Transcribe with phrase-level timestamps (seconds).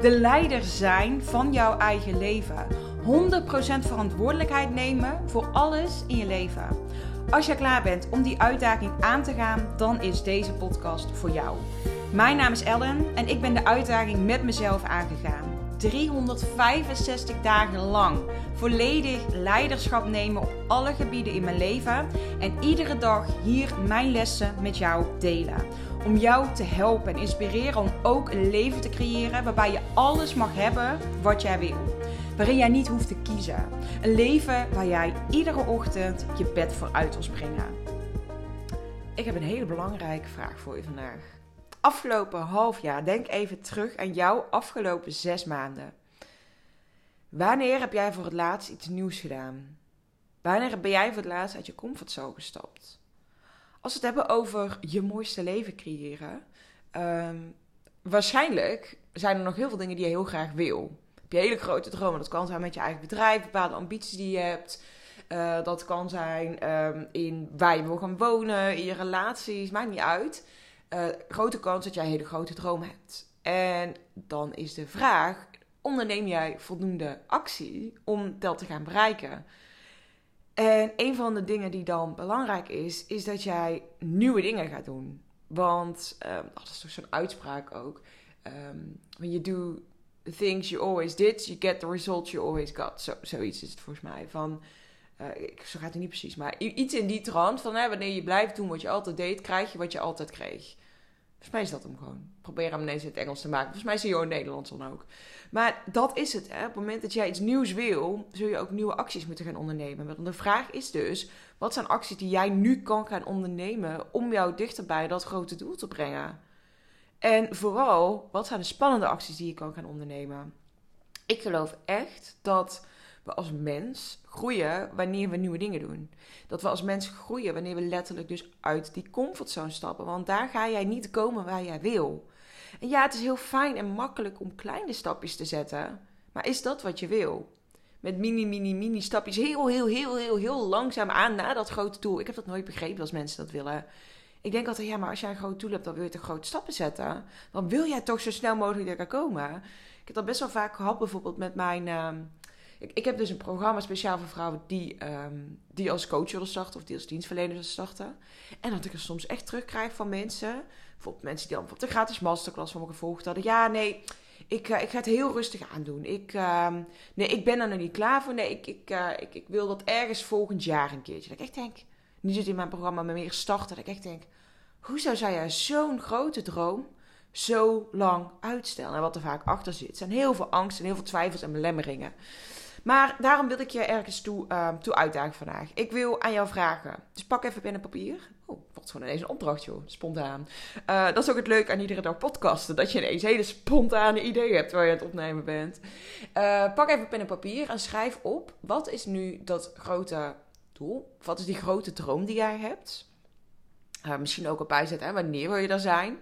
[0.00, 2.66] De leider zijn van jouw eigen leven.
[3.04, 6.68] 100% verantwoordelijkheid nemen voor alles in je leven.
[7.30, 11.30] Als je klaar bent om die uitdaging aan te gaan, dan is deze podcast voor
[11.30, 11.56] jou.
[12.10, 15.44] Mijn naam is Ellen en ik ben de uitdaging met mezelf aangegaan.
[15.76, 18.18] 365 dagen lang
[18.54, 22.06] volledig leiderschap nemen op alle gebieden in mijn leven
[22.38, 25.64] en iedere dag hier mijn lessen met jou delen.
[26.04, 30.34] Om jou te helpen en inspireren om ook een leven te creëren waarbij je alles
[30.34, 31.94] mag hebben wat jij wil
[32.36, 33.68] waarin jij niet hoeft te kiezen.
[34.02, 37.74] Een leven waar jij iedere ochtend je bed voor uit wil springen.
[39.14, 41.20] Ik heb een hele belangrijke vraag voor je vandaag.
[41.80, 45.94] Afgelopen half jaar, denk even terug aan jouw afgelopen zes maanden.
[47.28, 49.78] Wanneer heb jij voor het laatst iets nieuws gedaan?
[50.40, 52.98] Wanneer ben jij voor het laatst uit je comfortzone gestapt?
[53.84, 56.42] Als we het hebben over je mooiste leven creëren,
[56.96, 57.54] um,
[58.02, 61.02] waarschijnlijk zijn er nog heel veel dingen die je heel graag wil
[61.34, 62.18] je hele grote dromen.
[62.18, 64.82] Dat kan zijn met je eigen bedrijf, bepaalde ambities die je hebt.
[65.28, 69.90] Uh, dat kan zijn um, in waar je wil gaan wonen, in je relaties, maakt
[69.90, 70.46] niet uit.
[70.94, 73.26] Uh, grote kans dat jij hele grote droom hebt.
[73.42, 75.46] En dan is de vraag:
[75.80, 79.44] onderneem jij voldoende actie om dat te gaan bereiken?
[80.54, 84.84] En een van de dingen die dan belangrijk is, is dat jij nieuwe dingen gaat
[84.84, 85.22] doen.
[85.46, 88.00] Want um, dat is toch zo'n uitspraak ook.
[88.42, 89.82] Um, when you do
[90.22, 93.00] the things you always did, you get the results you always got.
[93.00, 94.26] Zo, zoiets is het volgens mij.
[94.28, 94.62] Van,
[95.20, 95.26] uh,
[95.64, 98.56] zo gaat het niet precies, maar iets in die trant van hè, wanneer je blijft
[98.56, 100.76] doen wat je altijd deed, krijg je wat je altijd kreeg.
[101.44, 102.28] Volgens mij is dat hem gewoon.
[102.40, 103.72] Probeer hem ineens in het Engels te maken.
[103.72, 105.04] Volgens mij je in het Nederlands dan ook.
[105.50, 106.48] Maar dat is het.
[106.48, 106.58] Hè.
[106.58, 109.56] Op het moment dat jij iets nieuws wil, zul je ook nieuwe acties moeten gaan
[109.56, 110.06] ondernemen.
[110.06, 114.32] Maar de vraag is dus, wat zijn acties die jij nu kan gaan ondernemen om
[114.32, 116.40] jou dichter bij dat grote doel te brengen?
[117.18, 120.54] En vooral, wat zijn de spannende acties die je kan gaan ondernemen?
[121.26, 122.86] Ik geloof echt dat
[123.24, 126.10] we als mens groeien wanneer we nieuwe dingen doen.
[126.46, 130.04] Dat we als mens groeien wanneer we letterlijk dus uit die comfortzone stappen.
[130.04, 132.26] Want daar ga jij niet komen waar jij wil.
[132.80, 136.00] En ja, het is heel fijn en makkelijk om kleine stapjes te zetten.
[136.32, 137.52] Maar is dat wat je wil?
[138.00, 142.00] Met mini, mini, mini stapjes heel, heel, heel, heel, heel langzaam aan naar dat grote
[142.00, 142.20] doel.
[142.20, 143.86] Ik heb dat nooit begrepen als mensen dat willen.
[144.40, 146.22] Ik denk altijd, ja, maar als jij een groot doel hebt, dan wil je toch
[146.22, 147.24] grote stappen zetten.
[147.50, 149.62] Dan wil jij toch zo snel mogelijk daar komen.
[150.00, 151.86] Ik heb dat best wel vaak gehad, bijvoorbeeld met mijn.
[151.86, 152.08] Uh,
[152.94, 156.80] ik, heb dus een programma speciaal voor vrouwen die, um, die als coach willen starten
[156.80, 158.16] of die als dienstverlener willen starten.
[158.60, 160.62] En dat ik er soms echt terugkrijg van mensen.
[160.92, 163.44] Bijvoorbeeld mensen die dan bijvoorbeeld een gratis masterclass van me gevolgd hadden.
[163.44, 164.04] Ja, nee,
[164.48, 166.04] ik, uh, ik ga het heel rustig aandoen.
[166.04, 166.74] Ik, uh,
[167.14, 168.34] nee, ik ben er nog niet klaar voor.
[168.34, 171.28] Nee, ik, ik, uh, ik, ik wil dat ergens volgend jaar een keertje.
[171.28, 171.76] Dat ik echt denk,
[172.20, 173.68] nu zit in mijn programma met meer starten.
[173.68, 174.22] Dat ik echt denk,
[174.84, 176.86] Hoezo zou jij zo'n grote droom
[177.30, 178.94] zo lang uitstellen?
[178.94, 181.52] En wat er vaak achter zit, zijn heel veel angst en heel veel twijfels en
[181.52, 182.12] belemmeringen.
[182.84, 185.70] Maar daarom wil ik je ergens toe, uh, toe uitdagen vandaag.
[185.74, 186.94] Ik wil aan jou vragen.
[187.12, 188.30] Dus pak even pen en papier.
[188.44, 189.82] Oh, wat gewoon ineens een opdracht, joh.
[189.86, 190.48] Spontaan.
[190.90, 192.76] Uh, dat is ook het leuke aan iedere dag podcasten.
[192.76, 195.80] Dat je ineens hele spontane ideeën hebt waar je aan het opnemen bent.
[196.34, 198.52] Uh, pak even pen en papier en schrijf op.
[198.60, 200.34] Wat is nu dat grote
[200.72, 201.16] doel?
[201.22, 203.12] Wat is die grote droom die jij hebt?
[204.06, 206.18] Uh, misschien ook op bijzetten, wanneer wil je daar zijn?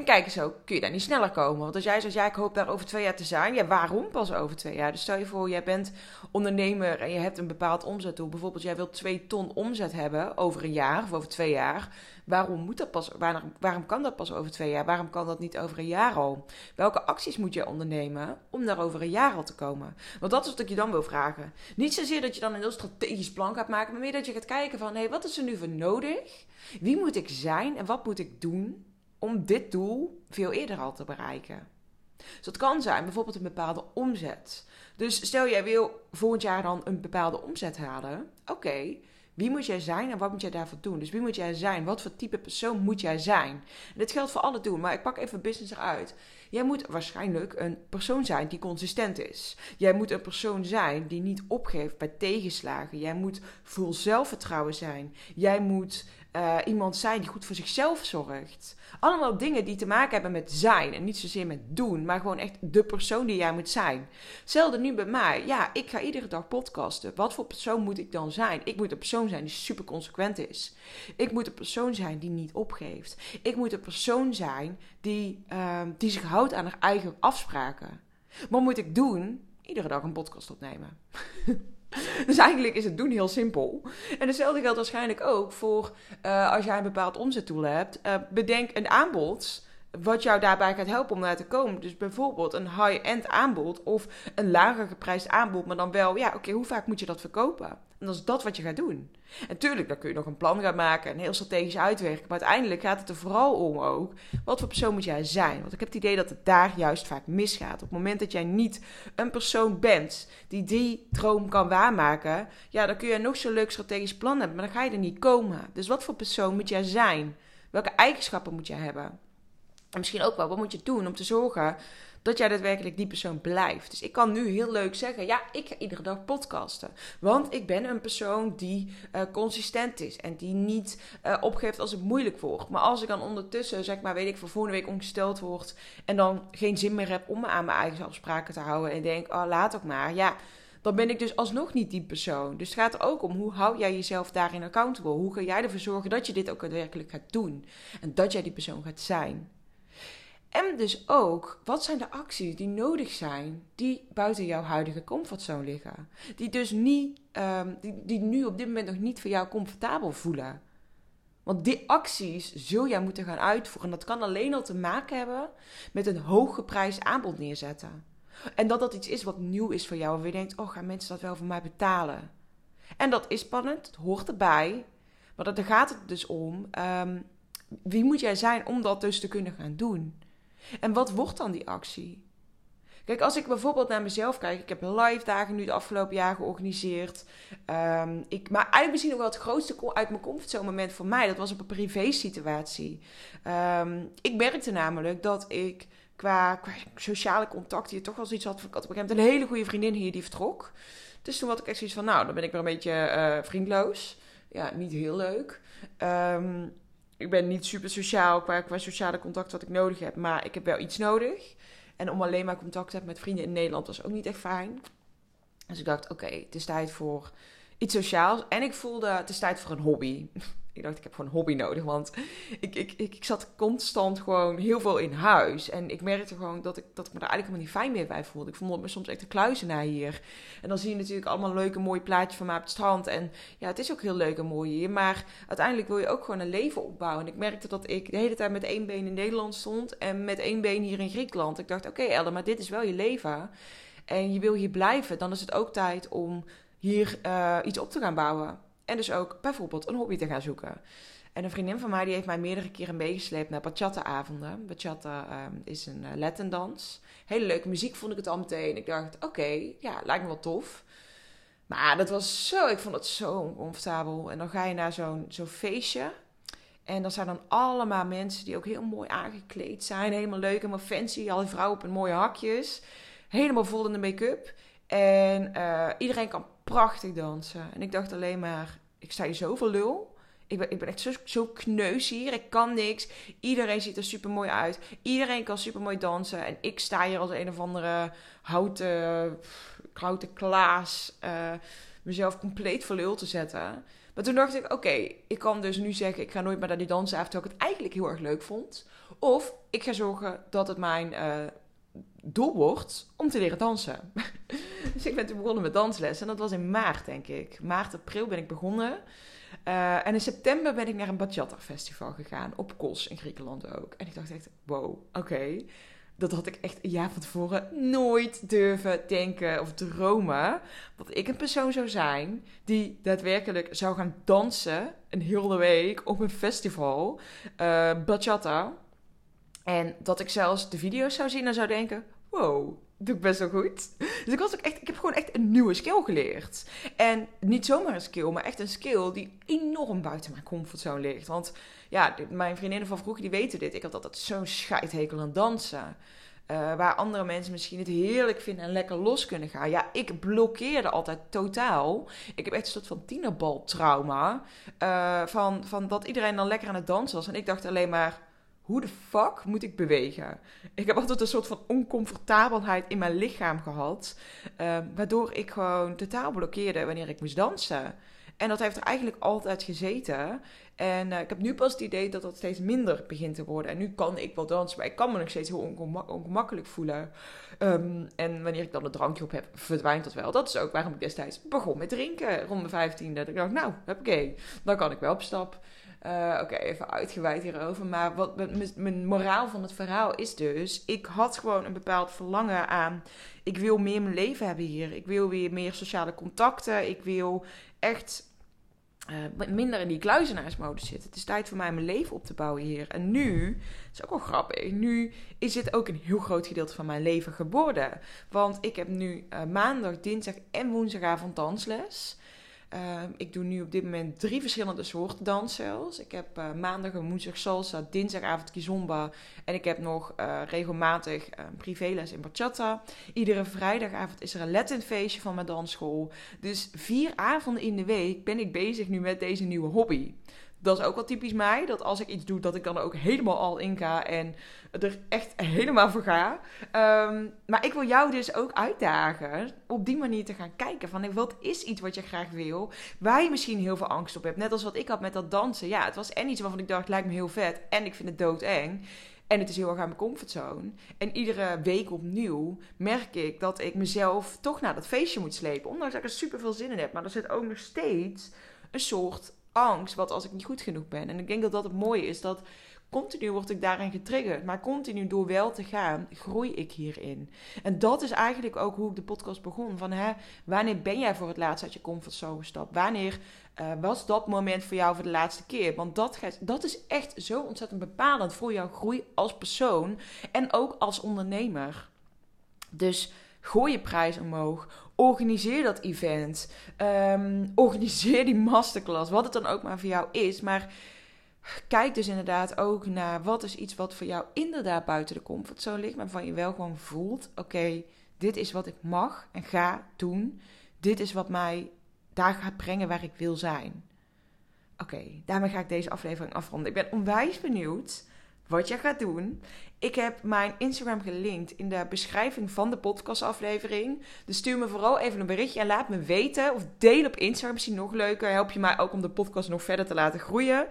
[0.00, 1.60] En kijk eens ook, kun je daar niet sneller komen?
[1.60, 3.54] Want als jij zegt, ja, ik hoop daar over twee jaar te zijn.
[3.54, 4.92] Ja, waarom pas over twee jaar?
[4.92, 5.92] Dus stel je voor, jij bent
[6.30, 8.28] ondernemer en je hebt een bepaald omzetdoel.
[8.28, 11.88] Bijvoorbeeld, jij wilt twee ton omzet hebben over een jaar of over twee jaar.
[12.24, 13.10] Waarom moet dat pas,
[13.58, 14.84] waarom, kan dat pas over twee jaar?
[14.84, 16.46] Waarom kan dat niet over een jaar al?
[16.74, 19.96] Welke acties moet je ondernemen om daar over een jaar al te komen?
[20.20, 21.52] Want dat is wat ik je dan wil vragen.
[21.76, 24.32] Niet zozeer dat je dan een heel strategisch plan gaat maken, maar meer dat je
[24.32, 26.44] gaat kijken van, hé, hey, wat is er nu voor nodig?
[26.80, 28.84] Wie moet ik zijn en wat moet ik doen
[29.20, 31.68] om dit doel veel eerder al te bereiken?
[32.16, 34.66] Dus dat kan zijn bijvoorbeeld een bepaalde omzet.
[34.96, 38.30] Dus stel jij wil volgend jaar dan een bepaalde omzet halen.
[38.46, 38.96] Oké,
[39.34, 40.98] wie moet jij zijn en wat moet jij daarvoor doen?
[40.98, 41.84] Dus wie moet jij zijn?
[41.84, 43.64] Wat voor type persoon moet jij zijn?
[43.96, 46.14] Dit geldt voor alle doen, maar ik pak even business eruit.
[46.50, 49.56] Jij moet waarschijnlijk een persoon zijn die consistent is.
[49.76, 52.98] Jij moet een persoon zijn die niet opgeeft bij tegenslagen.
[52.98, 55.14] Jij moet vol zelfvertrouwen zijn.
[55.34, 56.04] Jij moet
[56.36, 58.76] uh, iemand zijn die goed voor zichzelf zorgt.
[59.00, 62.38] Allemaal dingen die te maken hebben met zijn en niet zozeer met doen, maar gewoon
[62.38, 64.08] echt de persoon die jij moet zijn.
[64.40, 65.46] Hetzelfde nu bij mij.
[65.46, 67.12] Ja, ik ga iedere dag podcasten.
[67.14, 68.60] Wat voor persoon moet ik dan zijn?
[68.64, 70.74] Ik moet een persoon zijn die super consequent is.
[71.16, 73.16] Ik moet een persoon zijn die niet opgeeft.
[73.42, 78.00] Ik moet een persoon zijn die, uh, die zich houdt aan haar eigen afspraken.
[78.50, 79.44] Wat moet ik doen?
[79.62, 80.98] Iedere dag een podcast opnemen.
[82.26, 83.82] Dus eigenlijk is het doen heel simpel.
[84.18, 85.90] En hetzelfde geldt waarschijnlijk ook voor
[86.26, 88.00] uh, als jij een bepaald omzetdoel hebt.
[88.06, 89.68] Uh, bedenk een aanbod
[90.02, 91.80] wat jou daarbij gaat helpen om daar te komen.
[91.80, 96.50] Dus bijvoorbeeld een high-end aanbod of een lager geprijsd aanbod, maar dan wel, ja, oké,
[96.50, 97.78] hoe vaak moet je dat verkopen?
[98.00, 99.10] En dat is dat wat je gaat doen.
[99.48, 102.24] En tuurlijk, dan kun je nog een plan gaan maken en heel strategisch uitwerken.
[102.28, 104.12] Maar uiteindelijk gaat het er vooral om ook,
[104.44, 105.60] wat voor persoon moet jij zijn?
[105.60, 107.74] Want ik heb het idee dat het daar juist vaak misgaat.
[107.74, 112.86] Op het moment dat jij niet een persoon bent die die droom kan waarmaken, ja,
[112.86, 115.18] dan kun je nog zo'n leuk strategisch plan hebben, maar dan ga je er niet
[115.18, 115.60] komen.
[115.72, 117.36] Dus wat voor persoon moet jij zijn?
[117.70, 119.18] Welke eigenschappen moet jij hebben?
[119.90, 121.76] En misschien ook wel, wat moet je doen om te zorgen
[122.22, 123.90] dat jij daadwerkelijk die persoon blijft.
[123.90, 126.90] Dus ik kan nu heel leuk zeggen: ja, ik ga iedere dag podcasten.
[127.20, 131.90] Want ik ben een persoon die uh, consistent is en die niet uh, opgeeft als
[131.90, 132.68] het moeilijk wordt.
[132.68, 135.74] Maar als ik dan ondertussen, zeg maar, weet ik, voor volgende week ongesteld word
[136.04, 139.02] en dan geen zin meer heb om me aan mijn eigen afspraken te houden en
[139.02, 140.14] denk: oh, laat ook maar.
[140.14, 140.36] Ja
[140.82, 142.56] dan ben ik dus alsnog niet die persoon.
[142.56, 145.10] Dus het gaat er ook om hoe hou jij jezelf daarin accountable?
[145.10, 147.64] Hoe ga jij ervoor zorgen dat je dit ook daadwerkelijk gaat doen?
[148.00, 149.48] En dat jij die persoon gaat zijn.
[150.50, 155.64] En dus ook, wat zijn de acties die nodig zijn, die buiten jouw huidige comfortzone
[155.64, 156.08] liggen?
[156.36, 160.12] Die dus niet, um, die, die nu op dit moment nog niet voor jou comfortabel
[160.12, 160.62] voelen.
[161.42, 163.90] Want die acties zul jij moeten gaan uitvoeren.
[163.90, 165.50] En dat kan alleen al te maken hebben
[165.92, 168.04] met een hooggeprijsd aanbod neerzetten.
[168.54, 170.16] En dat dat iets is wat nieuw is voor jou.
[170.16, 172.30] Waar je denkt, oh, gaan mensen dat wel voor mij betalen?
[172.96, 174.84] En dat is spannend, het hoort erbij.
[175.34, 177.26] Maar dan gaat het dus om, um,
[177.82, 180.18] wie moet jij zijn om dat dus te kunnen gaan doen?
[180.80, 182.28] En wat wordt dan die actie?
[183.04, 186.34] Kijk, als ik bijvoorbeeld naar mezelf kijk, ik heb live dagen nu de afgelopen jaar
[186.34, 187.24] georganiseerd.
[187.66, 191.26] Um, ik, maar eigenlijk misschien nog wel het grootste uit mijn comfortzone moment voor mij,
[191.26, 193.00] dat was op een privé situatie.
[193.80, 195.86] Um, ik merkte namelijk dat ik
[196.16, 196.60] qua,
[196.94, 198.62] sociale contacten hier toch wel zoiets had.
[198.62, 200.72] Ik had op een gegeven een hele goede vriendin hier die vertrok.
[201.22, 203.42] Dus toen had ik echt zoiets van, nou, dan ben ik weer een beetje uh,
[203.42, 204.18] vriendloos.
[204.48, 205.60] Ja, niet heel leuk.
[205.98, 206.72] Um,
[207.20, 210.16] ik ben niet super sociaal qua, qua sociale contact wat ik nodig heb.
[210.16, 211.54] Maar ik heb wel iets nodig.
[211.96, 214.38] En om alleen maar contact te hebben met vrienden in Nederland was ook niet echt
[214.38, 214.80] fijn.
[215.66, 217.30] Dus ik dacht, oké, het is tijd voor
[217.78, 218.44] iets sociaals.
[218.48, 220.26] En ik voelde, het is tijd voor een hobby.
[220.72, 221.84] Ik dacht, ik heb gewoon een hobby nodig.
[221.84, 222.12] Want
[222.60, 225.70] ik, ik, ik, ik, zat constant gewoon heel veel in huis.
[225.70, 228.06] En ik merkte gewoon dat ik, dat ik me daar eigenlijk helemaal niet fijn meer
[228.06, 228.50] bij voelde.
[228.50, 230.20] Ik vond me soms echt een naar hier.
[230.62, 233.06] En dan zie je natuurlijk allemaal leuke, mooie plaatjes van mij op het strand.
[233.06, 234.90] En ja, het is ook heel leuk en mooi hier.
[234.90, 237.26] Maar uiteindelijk wil je ook gewoon een leven opbouwen.
[237.26, 239.98] En ik merkte dat ik de hele tijd met één been in Nederland stond.
[239.98, 241.58] En met één been hier in Griekenland.
[241.58, 243.50] Ik dacht, oké okay, maar dit is wel je leven.
[244.04, 245.18] En je wil hier blijven.
[245.18, 246.44] Dan is het ook tijd om
[246.78, 248.58] hier uh, iets op te gaan bouwen.
[248.90, 250.80] En dus ook bijvoorbeeld een hobby te gaan zoeken.
[251.32, 254.66] En een vriendin van mij die heeft mij meerdere keren meegesleept naar bachata-avonden.
[254.66, 257.00] Bachata um, is een uh, Latin-dans.
[257.26, 258.76] Hele leuke muziek vond ik het al meteen.
[258.76, 260.84] Ik dacht, oké, ja, lijkt me wel tof.
[261.66, 264.30] Maar dat was zo, ik vond het zo oncomfortabel.
[264.30, 266.12] En dan ga je naar zo'n zo'n feestje.
[266.84, 270.12] En dan zijn dan allemaal mensen die ook heel mooi aangekleed zijn.
[270.12, 271.30] Helemaal leuk, helemaal fancy.
[271.30, 272.82] Alle vrouwen op een mooie hakjes.
[273.28, 274.54] Helemaal vol in de make-up.
[274.86, 277.68] En uh, iedereen kan prachtig dansen.
[277.74, 280.14] En ik dacht alleen maar, ik sta hier zoveel lul.
[280.46, 282.32] Ik ben, ik ben echt zo, zo kneus hier.
[282.32, 283.08] Ik kan niks.
[283.40, 284.78] Iedereen ziet er super mooi uit.
[285.02, 286.46] Iedereen kan super mooi dansen.
[286.46, 288.12] En ik sta hier als een of andere
[288.42, 289.38] houten,
[289.92, 291.18] houten klaas.
[291.24, 291.52] Uh,
[292.02, 293.84] mezelf compleet voor lul te zetten.
[294.14, 296.22] Maar toen dacht ik, oké, ik kan dus nu zeggen...
[296.22, 298.86] ik ga nooit meer naar die dansen terwijl ik het eigenlijk heel erg leuk vond.
[299.18, 301.46] Of ik ga zorgen dat het mijn uh,
[302.22, 304.12] doel wordt om te leren dansen.
[304.94, 306.20] dus ik ben toen begonnen met dansles.
[306.20, 307.62] En dat was in maart, denk ik.
[307.62, 308.98] Maart, april ben ik begonnen.
[309.68, 312.52] Uh, en in september ben ik naar een bachata festival gegaan.
[312.56, 313.94] Op Kos in Griekenland ook.
[313.96, 315.62] En ik dacht echt, wow, oké.
[316.16, 320.60] Dat had ik echt een jaar van tevoren nooit durven denken of dromen.
[320.96, 326.20] Dat ik een persoon zou zijn die daadwerkelijk zou gaan dansen een hele week op
[326.20, 327.20] een festival.
[327.60, 328.72] Uh, bachata.
[329.64, 333.38] En dat ik zelfs de video's zou zien en zou denken: wow, doe ik best
[333.38, 333.88] wel goed.
[333.98, 336.64] Dus ik, was ook echt, ik heb gewoon echt een nieuwe skill geleerd.
[336.96, 341.26] En niet zomaar een skill, maar echt een skill die enorm buiten mijn comfortzone ligt.
[341.26, 341.52] Want
[341.88, 343.74] ja, mijn vriendinnen van vroeger die weten dit.
[343.74, 345.96] Ik had altijd zo'n scheidhekel aan dansen.
[346.50, 349.70] Uh, waar andere mensen misschien het heerlijk vinden en lekker los kunnen gaan.
[349.70, 352.08] Ja, ik blokkeerde altijd totaal.
[352.34, 354.42] Ik heb echt een soort van tienerbaltrauma.
[354.82, 357.28] Uh, van, van dat iedereen dan lekker aan het dansen was.
[357.28, 358.20] En ik dacht alleen maar
[358.70, 360.40] hoe de fuck moet ik bewegen?
[360.74, 364.18] Ik heb altijd een soort van oncomfortabelheid in mijn lichaam gehad.
[364.56, 367.94] Ehm, waardoor ik gewoon totaal blokkeerde wanneer ik moest dansen.
[368.36, 370.42] En dat heeft er eigenlijk altijd gezeten.
[370.76, 373.70] En uh, ik heb nu pas het idee dat dat steeds minder begint te worden.
[373.70, 375.74] En nu kan ik wel dansen, maar ik kan me nog steeds heel
[376.06, 377.10] ongemakkelijk voelen.
[377.58, 380.32] Um, en wanneer ik dan een drankje op heb, verdwijnt dat wel.
[380.32, 383.20] Dat is ook waarom ik destijds begon met drinken rond mijn vijftiende.
[383.20, 384.06] Dat ik dacht, nou, heb
[384.62, 385.60] dan kan ik wel op stap.
[386.06, 387.86] Uh, Oké, even uitgeweid hierover.
[387.86, 388.36] Maar wat
[388.76, 393.02] mijn moraal van het verhaal is dus: ik had gewoon een bepaald verlangen aan.
[393.42, 394.92] Ik wil meer mijn leven hebben hier.
[394.92, 396.88] Ik wil weer meer sociale contacten.
[396.88, 397.44] Ik wil
[397.78, 398.28] echt
[399.10, 401.08] uh, minder in die kluizenaarsmodus zitten.
[401.08, 402.88] Het is tijd voor mij mijn leven op te bouwen hier.
[402.88, 406.74] En nu, dat is ook wel grappig, nu is dit ook een heel groot gedeelte
[406.74, 408.00] van mijn leven geworden.
[408.28, 412.18] Want ik heb nu uh, maandag, dinsdag en woensdagavond dansles.
[412.70, 415.98] Ehm, ik doe nu op dit moment drie verschillende soorten dansels.
[415.98, 419.10] Ik heb uh, maandag en woensdag salsa, dinsdagavond kizomba.
[419.44, 422.82] En ik heb nog uh, regelmatig uh, privéles in bachata.
[423.12, 426.12] Iedere vrijdagavond is er een Latin feestje van mijn dansschool.
[426.40, 430.14] Dus vier avonden in de week ben ik bezig nu met deze nieuwe hobby
[430.62, 431.66] dat is ook wel typisch mij.
[431.66, 434.34] Dat als ik iets doe, dat ik dan ook helemaal al in ga en
[434.70, 436.40] er echt helemaal voor ga.
[436.70, 440.88] Ehm, maar ik wil jou dus ook uitdagen op die manier te gaan kijken.
[440.88, 444.22] Van wat is iets wat je graag wil, waar je misschien heel veel angst op
[444.22, 444.36] hebt.
[444.36, 445.68] Net als wat ik had met dat dansen.
[445.68, 447.60] Ja, het was en iets waarvan ik dacht, lijkt me heel vet.
[447.68, 448.86] En ik vind het doodeng.
[449.26, 450.70] En het is heel erg aan mijn comfortzone.
[450.98, 455.70] En iedere week opnieuw merk ik dat ik mezelf toch naar dat feestje moet slepen.
[455.70, 456.92] Ondanks dat ik er super veel zin in heb.
[456.92, 458.30] Maar er zit ook nog steeds
[458.70, 461.08] een soort angst, wat als ik niet goed genoeg ben.
[461.08, 462.42] En ik denk dat dat het mooie is, dat
[462.90, 464.44] continu word ik daarin getriggerd.
[464.44, 467.30] Maar continu door wel te gaan, groei ik hierin.
[467.62, 469.78] En dat is eigenlijk ook hoe ik de podcast begon.
[469.78, 470.12] Van hè,
[470.44, 472.74] wanneer ben jij voor het laatst uit je comfortzone gestapt?
[472.74, 473.18] Wanneer
[473.60, 475.74] uh, was dat moment voor jou voor de laatste keer?
[475.74, 479.98] Want dat, dat is echt zo ontzettend bepalend voor jouw groei als persoon
[480.32, 481.88] en ook als ondernemer.
[482.70, 486.52] Dus gooi je prijs omhoog organiseer dat event.
[486.76, 489.10] Ehm, organiseer die masterclass.
[489.10, 490.40] Wat het dan ook maar voor jou is.
[490.40, 490.72] Maar
[491.68, 495.78] kijk dus inderdaad ook naar wat is iets wat voor jou inderdaad buiten de comfortzone
[495.78, 495.96] ligt.
[495.96, 497.82] Maar waarvan je wel gewoon voelt: oké,
[498.18, 500.40] dit is wat ik mag en ga doen.
[500.80, 501.70] Dit is wat mij
[502.12, 503.84] daar gaat brengen waar ik wil zijn.
[504.78, 506.68] Oké, daarmee ga ik deze aflevering afronden.
[506.68, 508.04] Ik ben onwijs benieuwd
[508.46, 509.42] wat je gaat doen.
[509.80, 514.02] Ik heb mijn Instagram gelinkt in de beschrijving van de podcastaflevering.
[514.24, 516.54] Dus stuur me vooral even een berichtje en laat me weten.
[516.54, 518.30] Of deel op Instagram, misschien nog leuker.
[518.30, 520.66] Help je mij ook om de podcast nog verder te laten groeien.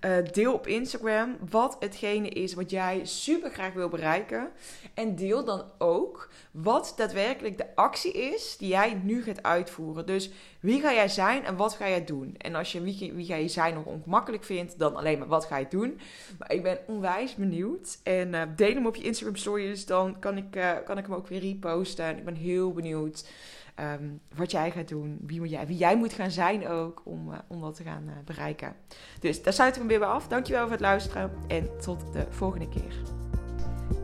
[0.00, 4.50] Uh, deel op Instagram wat hetgene is wat jij super graag wil bereiken.
[4.94, 10.06] En deel dan ook wat daadwerkelijk de actie is die jij nu gaat uitvoeren.
[10.06, 12.34] Dus wie ga jij zijn en wat ga jij doen?
[12.38, 15.44] En als je wie, wie ga je zijn nog ongemakkelijk vindt, dan alleen maar wat
[15.44, 16.00] ga je doen.
[16.38, 17.98] Maar ik ben onwijs benieuwd.
[18.02, 21.14] En uh, deel hem op je Instagram stories, dan kan ik, uh, kan ik hem
[21.14, 22.04] ook weer reposten.
[22.04, 23.24] En ik ben heel benieuwd
[23.80, 27.38] um, wat jij gaat doen, wie, jij, wie jij moet gaan zijn ook om, uh,
[27.48, 28.76] om dat te gaan uh, bereiken.
[29.20, 30.28] Dus daar sluit ik hem weer bij af.
[30.28, 33.19] Dankjewel voor het luisteren en tot de volgende keer.